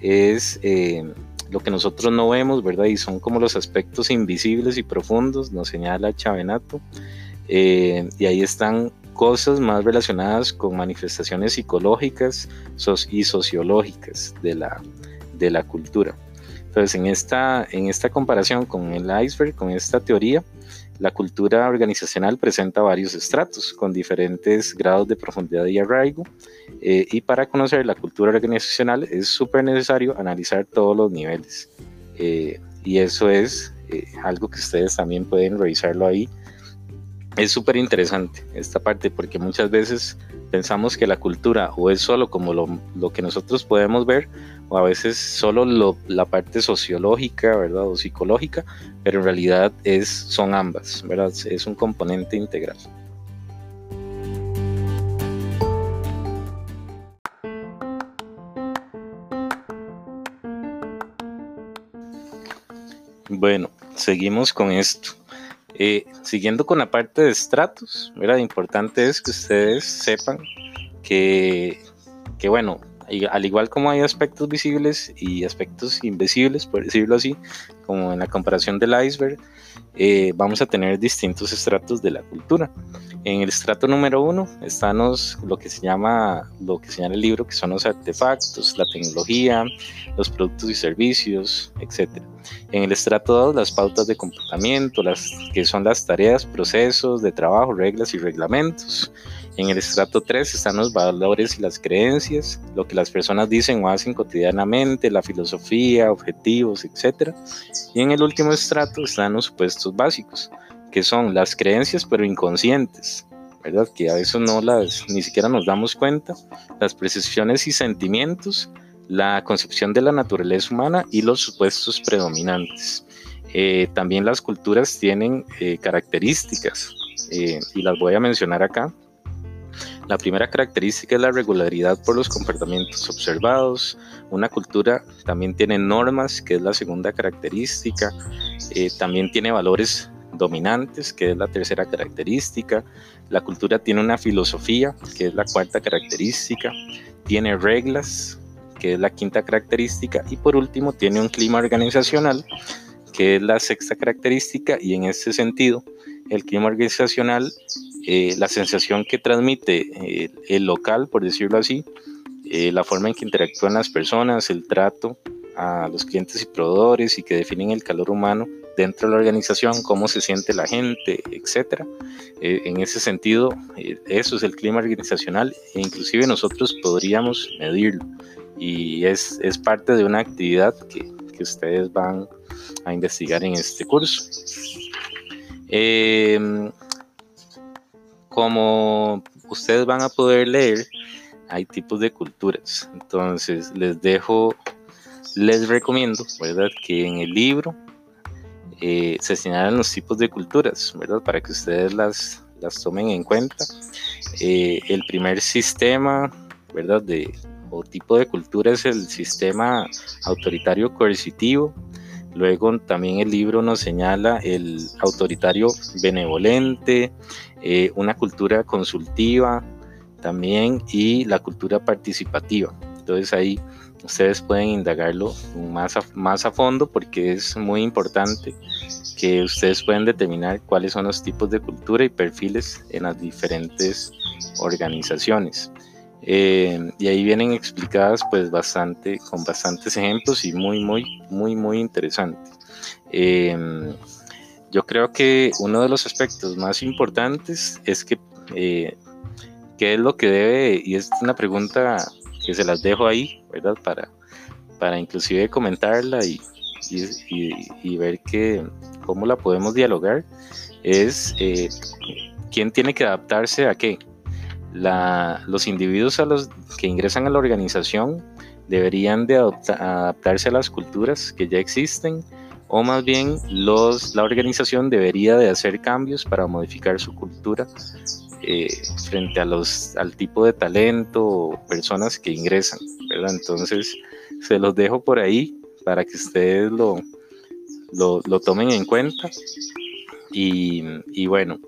es 0.00 0.60
eh, 0.62 1.04
lo 1.50 1.60
que 1.60 1.70
nosotros 1.70 2.12
no 2.12 2.28
vemos, 2.28 2.62
¿verdad? 2.62 2.84
Y 2.84 2.96
son 2.96 3.18
como 3.18 3.40
los 3.40 3.56
aspectos 3.56 4.10
invisibles 4.10 4.76
y 4.76 4.82
profundos, 4.82 5.52
nos 5.52 5.68
señala 5.68 6.14
Chavenato. 6.14 6.80
Eh, 7.48 8.08
y 8.18 8.26
ahí 8.26 8.42
están 8.42 8.92
cosas 9.14 9.60
más 9.60 9.84
relacionadas 9.84 10.52
con 10.52 10.76
manifestaciones 10.76 11.54
psicológicas 11.54 12.48
y 13.10 13.24
sociológicas 13.24 14.34
de 14.42 14.54
la, 14.54 14.82
de 15.38 15.50
la 15.50 15.62
cultura. 15.62 16.14
Entonces, 16.76 17.00
en 17.00 17.06
esta, 17.06 17.66
en 17.70 17.88
esta 17.88 18.10
comparación 18.10 18.66
con 18.66 18.92
el 18.92 19.10
iceberg, 19.24 19.54
con 19.54 19.70
esta 19.70 19.98
teoría, 19.98 20.44
la 20.98 21.10
cultura 21.10 21.66
organizacional 21.66 22.36
presenta 22.36 22.82
varios 22.82 23.14
estratos 23.14 23.72
con 23.72 23.94
diferentes 23.94 24.74
grados 24.74 25.08
de 25.08 25.16
profundidad 25.16 25.64
y 25.64 25.78
arraigo. 25.78 26.24
Eh, 26.82 27.06
y 27.10 27.22
para 27.22 27.46
conocer 27.46 27.86
la 27.86 27.94
cultura 27.94 28.30
organizacional 28.30 29.04
es 29.04 29.26
súper 29.26 29.64
necesario 29.64 30.18
analizar 30.18 30.66
todos 30.66 30.94
los 30.94 31.10
niveles. 31.10 31.70
Eh, 32.18 32.60
y 32.84 32.98
eso 32.98 33.30
es 33.30 33.72
eh, 33.88 34.04
algo 34.22 34.50
que 34.50 34.58
ustedes 34.58 34.96
también 34.96 35.24
pueden 35.24 35.58
revisarlo 35.58 36.06
ahí. 36.06 36.28
Es 37.36 37.52
súper 37.52 37.76
interesante 37.76 38.46
esta 38.54 38.80
parte 38.80 39.10
porque 39.10 39.38
muchas 39.38 39.70
veces 39.70 40.16
pensamos 40.50 40.96
que 40.96 41.06
la 41.06 41.18
cultura 41.18 41.70
o 41.76 41.90
es 41.90 42.00
solo 42.00 42.30
como 42.30 42.54
lo, 42.54 42.66
lo 42.94 43.10
que 43.10 43.20
nosotros 43.20 43.62
podemos 43.62 44.06
ver 44.06 44.26
o 44.70 44.78
a 44.78 44.82
veces 44.82 45.18
solo 45.18 45.96
la 46.08 46.24
parte 46.24 46.62
sociológica, 46.62 47.54
¿verdad? 47.54 47.88
O 47.88 47.96
psicológica, 47.96 48.64
pero 49.04 49.18
en 49.18 49.24
realidad 49.24 49.70
es, 49.84 50.08
son 50.08 50.54
ambas, 50.54 51.04
¿verdad? 51.06 51.30
Es 51.44 51.66
un 51.66 51.74
componente 51.74 52.38
integral. 52.38 52.78
Bueno, 63.28 63.68
seguimos 63.94 64.54
con 64.54 64.70
esto. 64.70 65.10
Eh, 65.78 66.06
siguiendo 66.22 66.64
con 66.64 66.78
la 66.78 66.90
parte 66.90 67.22
de 67.22 67.30
estratos, 67.30 68.12
¿verdad? 68.16 68.38
Importante 68.38 69.08
es 69.08 69.20
que 69.20 69.30
ustedes 69.30 69.84
sepan 69.84 70.38
que, 71.02 71.82
que 72.38 72.48
bueno, 72.48 72.80
al 73.30 73.44
igual 73.44 73.68
como 73.68 73.90
hay 73.90 74.00
aspectos 74.00 74.48
visibles 74.48 75.12
y 75.16 75.44
aspectos 75.44 76.02
invisibles, 76.02 76.66
por 76.66 76.84
decirlo 76.84 77.16
así, 77.16 77.36
como 77.86 78.12
en 78.12 78.18
la 78.18 78.26
comparación 78.26 78.78
del 78.78 78.94
iceberg, 79.04 79.38
eh, 79.98 80.32
vamos 80.34 80.60
a 80.60 80.66
tener 80.66 80.98
distintos 80.98 81.52
estratos 81.52 82.02
de 82.02 82.10
la 82.10 82.22
cultura. 82.22 82.70
En 83.24 83.40
el 83.40 83.48
estrato 83.48 83.88
número 83.88 84.22
uno 84.22 84.46
están 84.62 84.98
lo 84.98 85.56
que 85.58 85.70
se 85.70 85.80
llama, 85.80 86.50
lo 86.60 86.78
que 86.78 86.90
señala 86.90 87.14
el 87.14 87.20
libro, 87.20 87.46
que 87.46 87.54
son 87.54 87.70
los 87.70 87.86
artefactos, 87.86 88.76
la 88.76 88.84
tecnología, 88.92 89.64
los 90.16 90.28
productos 90.28 90.70
y 90.70 90.74
servicios, 90.74 91.72
etc. 91.80 92.10
En 92.72 92.84
el 92.84 92.92
estrato 92.92 93.32
2, 93.32 93.54
las 93.54 93.72
pautas 93.72 94.06
de 94.06 94.16
comportamiento, 94.16 95.02
las, 95.02 95.32
que 95.54 95.64
son 95.64 95.82
las 95.82 96.04
tareas, 96.04 96.44
procesos 96.44 97.22
de 97.22 97.32
trabajo, 97.32 97.72
reglas 97.72 98.14
y 98.14 98.18
reglamentos. 98.18 99.10
En 99.56 99.70
el 99.70 99.78
estrato 99.78 100.20
3 100.20 100.54
están 100.54 100.76
los 100.76 100.92
valores 100.92 101.58
y 101.58 101.62
las 101.62 101.78
creencias, 101.78 102.60
lo 102.74 102.86
que 102.86 102.94
las 102.94 103.10
personas 103.10 103.48
dicen 103.48 103.82
o 103.82 103.88
hacen 103.88 104.12
cotidianamente, 104.12 105.10
la 105.10 105.22
filosofía, 105.22 106.12
objetivos, 106.12 106.84
etc. 106.84 107.34
Y 107.94 108.02
en 108.02 108.10
el 108.10 108.22
último 108.22 108.52
estrato 108.52 109.04
están 109.04 109.32
los 109.32 109.46
supuestos 109.46 109.96
básicos, 109.96 110.50
que 110.92 111.02
son 111.02 111.32
las 111.32 111.56
creencias 111.56 112.04
pero 112.04 112.22
inconscientes, 112.22 113.26
¿verdad? 113.64 113.88
Que 113.94 114.10
a 114.10 114.14
veces 114.14 114.42
no 114.42 114.60
las 114.60 115.04
ni 115.08 115.22
siquiera 115.22 115.48
nos 115.48 115.64
damos 115.64 115.96
cuenta, 115.96 116.34
las 116.78 116.94
percepciones 116.94 117.66
y 117.66 117.72
sentimientos, 117.72 118.68
la 119.08 119.42
concepción 119.42 119.94
de 119.94 120.02
la 120.02 120.12
naturaleza 120.12 120.74
humana 120.74 121.02
y 121.10 121.22
los 121.22 121.40
supuestos 121.40 122.02
predominantes. 122.02 123.06
Eh, 123.54 123.88
también 123.94 124.26
las 124.26 124.42
culturas 124.42 124.98
tienen 124.98 125.46
eh, 125.60 125.78
características 125.78 126.94
eh, 127.30 127.58
y 127.74 127.80
las 127.80 127.98
voy 127.98 128.14
a 128.14 128.20
mencionar 128.20 128.62
acá 128.62 128.92
la 130.08 130.18
primera 130.18 130.48
característica 130.48 131.16
es 131.16 131.20
la 131.20 131.32
regularidad 131.32 132.00
por 132.04 132.14
los 132.14 132.28
comportamientos 132.28 133.08
observados. 133.10 133.98
Una 134.30 134.48
cultura 134.48 135.02
también 135.24 135.54
tiene 135.54 135.78
normas, 135.78 136.40
que 136.40 136.54
es 136.54 136.62
la 136.62 136.74
segunda 136.74 137.12
característica. 137.12 138.12
Eh, 138.70 138.90
también 138.98 139.32
tiene 139.32 139.50
valores 139.50 140.08
dominantes, 140.34 141.12
que 141.12 141.32
es 141.32 141.36
la 141.36 141.48
tercera 141.48 141.86
característica. 141.86 142.84
La 143.30 143.40
cultura 143.40 143.80
tiene 143.80 144.00
una 144.00 144.16
filosofía, 144.16 144.94
que 145.16 145.26
es 145.26 145.34
la 145.34 145.44
cuarta 145.44 145.80
característica. 145.80 146.70
Tiene 147.24 147.56
reglas, 147.56 148.38
que 148.78 148.94
es 148.94 149.00
la 149.00 149.10
quinta 149.10 149.44
característica. 149.44 150.24
Y 150.30 150.36
por 150.36 150.54
último, 150.54 150.92
tiene 150.92 151.20
un 151.20 151.28
clima 151.28 151.58
organizacional, 151.58 152.44
que 153.12 153.36
es 153.36 153.42
la 153.42 153.58
sexta 153.58 153.96
característica. 153.96 154.78
Y 154.80 154.94
en 154.94 155.04
ese 155.04 155.32
sentido, 155.32 155.82
el 156.30 156.44
clima 156.44 156.66
organizacional 156.66 157.52
eh, 158.06 158.34
la 158.38 158.48
sensación 158.48 159.04
que 159.04 159.18
transmite 159.18 160.30
el, 160.48 160.64
local, 160.64 161.08
por 161.08 161.24
decirlo 161.24 161.58
así, 161.58 161.84
la 162.44 162.84
forma 162.84 163.08
en 163.08 163.14
que 163.14 163.24
interactúan 163.24 163.74
las 163.74 163.88
personas, 163.88 164.50
el 164.50 164.68
trato 164.68 165.18
a 165.56 165.88
los 165.90 166.04
clientes 166.04 166.40
y 166.42 166.46
proveedores 166.46 167.18
y 167.18 167.24
que 167.24 167.34
definen 167.36 167.72
el 167.72 167.82
calor 167.82 168.08
humano 168.10 168.46
dentro 168.76 169.08
de 169.08 169.14
la 169.14 169.18
organización, 169.18 169.82
cómo 169.82 170.06
se 170.06 170.20
siente 170.20 170.54
la 170.54 170.66
gente, 170.66 171.22
etcétera. 171.32 171.84
en 172.40 172.80
ese 172.80 173.00
sentido, 173.00 173.50
eso 174.06 174.36
es 174.36 174.42
el 174.44 174.54
clima 174.54 174.78
organizacional 174.78 175.56
e 175.74 175.80
inclusive 175.80 176.26
nosotros 176.26 176.76
podríamos 176.82 177.50
medirlo 177.58 178.04
y 178.58 179.04
es, 179.04 179.38
es 179.42 179.58
parte 179.58 179.94
de 179.94 180.04
una 180.04 180.20
actividad 180.20 180.74
que, 180.88 181.10
que, 181.36 181.42
ustedes 181.42 181.92
van 181.92 182.26
a 182.84 182.94
investigar 182.94 183.44
en 183.44 183.54
este 183.54 183.84
curso. 183.84 184.22
Como 188.36 189.24
ustedes 189.48 189.86
van 189.86 190.02
a 190.02 190.10
poder 190.10 190.46
leer, 190.46 190.86
hay 191.48 191.64
tipos 191.64 192.00
de 192.00 192.12
culturas. 192.12 192.86
Entonces 192.92 193.72
les 193.74 193.98
dejo, 194.02 194.54
les 195.36 195.66
recomiendo, 195.68 196.22
¿verdad? 196.38 196.68
Que 196.84 197.06
en 197.06 197.20
el 197.20 197.30
libro 197.30 197.74
eh, 198.82 199.16
se 199.20 199.36
señalan 199.36 199.78
los 199.78 199.90
tipos 199.90 200.18
de 200.18 200.28
culturas, 200.28 200.92
¿verdad? 200.98 201.22
Para 201.22 201.40
que 201.40 201.52
ustedes 201.52 201.94
las, 201.94 202.44
las 202.60 202.82
tomen 202.82 203.08
en 203.08 203.24
cuenta. 203.24 203.56
Eh, 204.38 204.80
el 204.86 205.02
primer 205.08 205.40
sistema, 205.40 206.30
¿verdad? 206.74 207.00
De, 207.00 207.32
o 207.70 207.82
tipo 207.84 208.18
de 208.18 208.26
cultura 208.26 208.72
es 208.72 208.84
el 208.84 209.06
sistema 209.08 209.86
autoritario 210.24 210.92
coercitivo. 210.92 211.72
Luego 212.34 212.78
también 212.80 213.20
el 213.20 213.30
libro 213.30 213.62
nos 213.62 213.80
señala 213.80 214.40
el 214.42 214.78
autoritario 215.00 215.68
benevolente, 216.02 217.10
eh, 217.62 217.90
una 217.94 218.14
cultura 218.14 218.64
consultiva 218.64 219.64
también 220.20 220.82
y 220.88 221.24
la 221.24 221.38
cultura 221.38 221.84
participativa. 221.84 222.74
Entonces 222.98 223.32
ahí 223.32 223.60
ustedes 224.04 224.40
pueden 224.42 224.68
indagarlo 224.68 225.34
más 225.72 225.96
a, 225.96 226.00
más 226.14 226.44
a 226.44 226.50
fondo 226.50 226.86
porque 226.86 227.32
es 227.32 227.56
muy 227.56 227.82
importante 227.82 228.54
que 229.16 229.42
ustedes 229.42 229.82
puedan 229.82 230.04
determinar 230.04 230.60
cuáles 230.62 230.92
son 230.92 231.06
los 231.06 231.22
tipos 231.22 231.50
de 231.50 231.60
cultura 231.60 232.04
y 232.04 232.08
perfiles 232.08 232.84
en 232.90 233.04
las 233.04 233.20
diferentes 233.20 234.12
organizaciones. 234.58 235.70
Eh, 236.22 236.90
y 236.98 237.06
ahí 237.06 237.22
vienen 237.24 237.52
explicadas 237.52 238.20
pues 238.30 238.50
bastante, 238.50 239.18
con 239.30 239.44
bastantes 239.44 239.96
ejemplos 239.96 240.44
y 240.44 240.52
muy, 240.52 240.82
muy, 240.82 241.04
muy, 241.30 241.54
muy 241.54 241.78
interesante. 241.78 242.50
Em, 243.12 243.94
yo 244.70 244.84
creo 244.84 245.12
que 245.12 245.50
uno 245.60 245.82
de 245.82 245.88
los 245.88 246.06
aspectos 246.06 246.56
más 246.56 246.82
importantes 246.82 247.80
es 247.84 248.04
que, 248.04 248.18
eh, 248.54 248.96
¿qué 249.78 249.94
es 249.94 250.00
lo 250.00 250.16
que 250.16 250.28
debe? 250.28 250.82
Y 250.84 250.96
es 250.96 251.10
una 251.22 251.34
pregunta 251.34 251.96
que 252.44 252.54
se 252.54 252.64
las 252.64 252.82
dejo 252.82 253.06
ahí, 253.06 253.44
¿verdad? 253.50 253.74
Para, 253.82 254.08
para 254.78 254.98
inclusive 254.98 255.48
comentarla 255.48 256.24
y, 256.24 256.40
y, 256.90 257.96
ver 257.96 258.20
que, 258.20 258.64
cómo 259.04 259.26
la 259.26 259.36
podemos 259.36 259.74
dialogar, 259.74 260.24
es 260.82 261.34
eh, 261.38 261.68
quién 262.52 262.70
tiene 262.70 262.94
que 262.94 263.04
adaptarse 263.04 263.66
a 263.66 263.74
qué 263.74 263.98
los 264.72 265.66
individuos 265.66 266.20
a 266.20 266.26
los 266.26 266.50
que 266.78 266.86
ingresan 266.86 267.26
a 267.26 267.30
la 267.30 267.38
organización 267.38 268.22
deberían 268.68 269.26
de 269.26 269.36
adaptarse 269.36 270.48
a 270.48 270.52
las 270.52 270.70
culturas 270.70 271.32
que 271.32 271.48
ya 271.48 271.58
existen 271.58 272.22
o 272.68 272.82
más 272.82 273.04
bien 273.04 273.36
los, 273.48 274.14
la 274.14 274.24
organización 274.24 274.90
debería 274.90 275.36
de 275.36 275.48
hacer 275.48 275.80
cambios 275.80 276.24
para 276.24 276.46
modificar 276.46 277.00
su 277.00 277.14
cultura 277.14 277.66
eh, 278.42 278.68
frente 279.08 279.40
a 279.40 279.44
los, 279.44 279.96
al 279.96 280.16
tipo 280.16 280.44
de 280.44 280.52
talento 280.52 281.24
o 281.24 281.66
personas 281.66 282.18
que 282.18 282.30
ingresan. 282.30 282.78
Entonces 283.10 283.96
se 284.40 284.58
los 284.58 284.74
dejo 284.74 285.02
por 285.02 285.18
ahí 285.18 285.60
para 285.84 286.04
que 286.04 286.16
ustedes 286.16 286.70
lo, 286.72 287.00
lo, 287.92 288.40
tomen 288.40 288.70
en 288.70 288.84
cuenta 288.84 289.30
y, 290.30 291.26
bueno, 291.26 291.58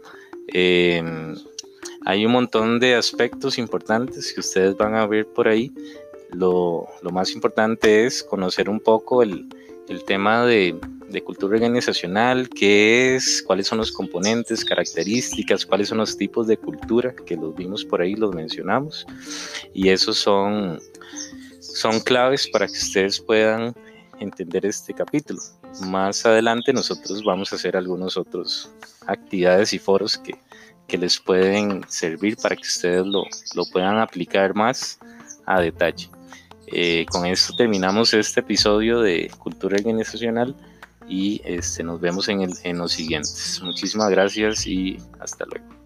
eh, 0.52 1.02
hay 2.04 2.26
un 2.26 2.32
montón 2.32 2.80
de 2.80 2.94
aspectos 2.94 3.58
importantes 3.58 4.32
que 4.32 4.40
ustedes 4.40 4.76
van 4.76 4.94
a 4.94 5.06
ver 5.06 5.26
por 5.26 5.48
ahí. 5.48 5.72
Lo, 6.30 6.86
más 7.12 7.32
importante 7.32 8.04
es 8.04 8.22
conocer 8.22 8.68
un 8.68 8.80
poco 8.80 9.22
el, 9.22 9.48
tema 10.04 10.44
de, 10.44 10.78
cultura 11.24 11.54
organizacional, 11.54 12.48
qué 12.48 13.16
es, 13.16 13.42
cuáles 13.46 13.66
son 13.66 13.78
los 13.78 13.90
componentes, 13.90 14.64
características, 14.64 15.64
cuáles 15.64 15.88
son 15.88 15.98
los 15.98 16.16
tipos 16.16 16.46
de 16.46 16.56
cultura, 16.56 17.14
que 17.26 17.36
los 17.36 17.54
vimos 17.54 17.84
por 17.84 18.00
ahí, 18.00 18.14
los 18.14 18.34
mencionamos. 18.34 19.06
Y 19.72 19.88
esos 19.88 20.18
son, 20.18 20.78
son 21.60 22.00
claves 22.00 22.46
para 22.48 22.66
que 22.66 22.74
ustedes 22.74 23.20
puedan 23.20 23.74
entender 24.20 24.66
este 24.66 24.92
capítulo. 24.94 25.40
Más 25.86 26.24
adelante 26.26 26.72
nosotros 26.72 27.22
vamos 27.24 27.52
a 27.52 27.56
hacer 27.56 27.76
algunos 27.76 28.16
otros 28.16 28.70
actividades 29.06 29.72
y 29.72 29.78
foros 29.78 30.18
que, 30.18 30.34
que 30.88 30.98
les 30.98 31.18
pueden 31.18 31.84
servir 31.88 32.36
para 32.38 32.56
que 32.56 32.62
ustedes 32.62 33.06
lo, 33.06 33.24
puedan 33.70 33.98
aplicar 33.98 34.54
más 34.54 34.98
a 35.46 35.60
detalle. 35.60 36.10
Eh, 36.72 37.06
con 37.10 37.26
esto 37.26 37.54
terminamos 37.56 38.12
este 38.14 38.40
episodio 38.40 39.00
de 39.00 39.30
Cultura 39.38 39.76
Organizacional 39.76 40.54
y 41.08 41.40
este, 41.44 41.82
nos 41.82 42.00
vemos 42.00 42.28
en, 42.28 42.42
el, 42.42 42.52
en 42.64 42.78
los 42.78 42.92
siguientes. 42.92 43.60
Muchísimas 43.62 44.10
gracias 44.10 44.66
y 44.66 44.98
hasta 45.20 45.44
luego. 45.46 45.77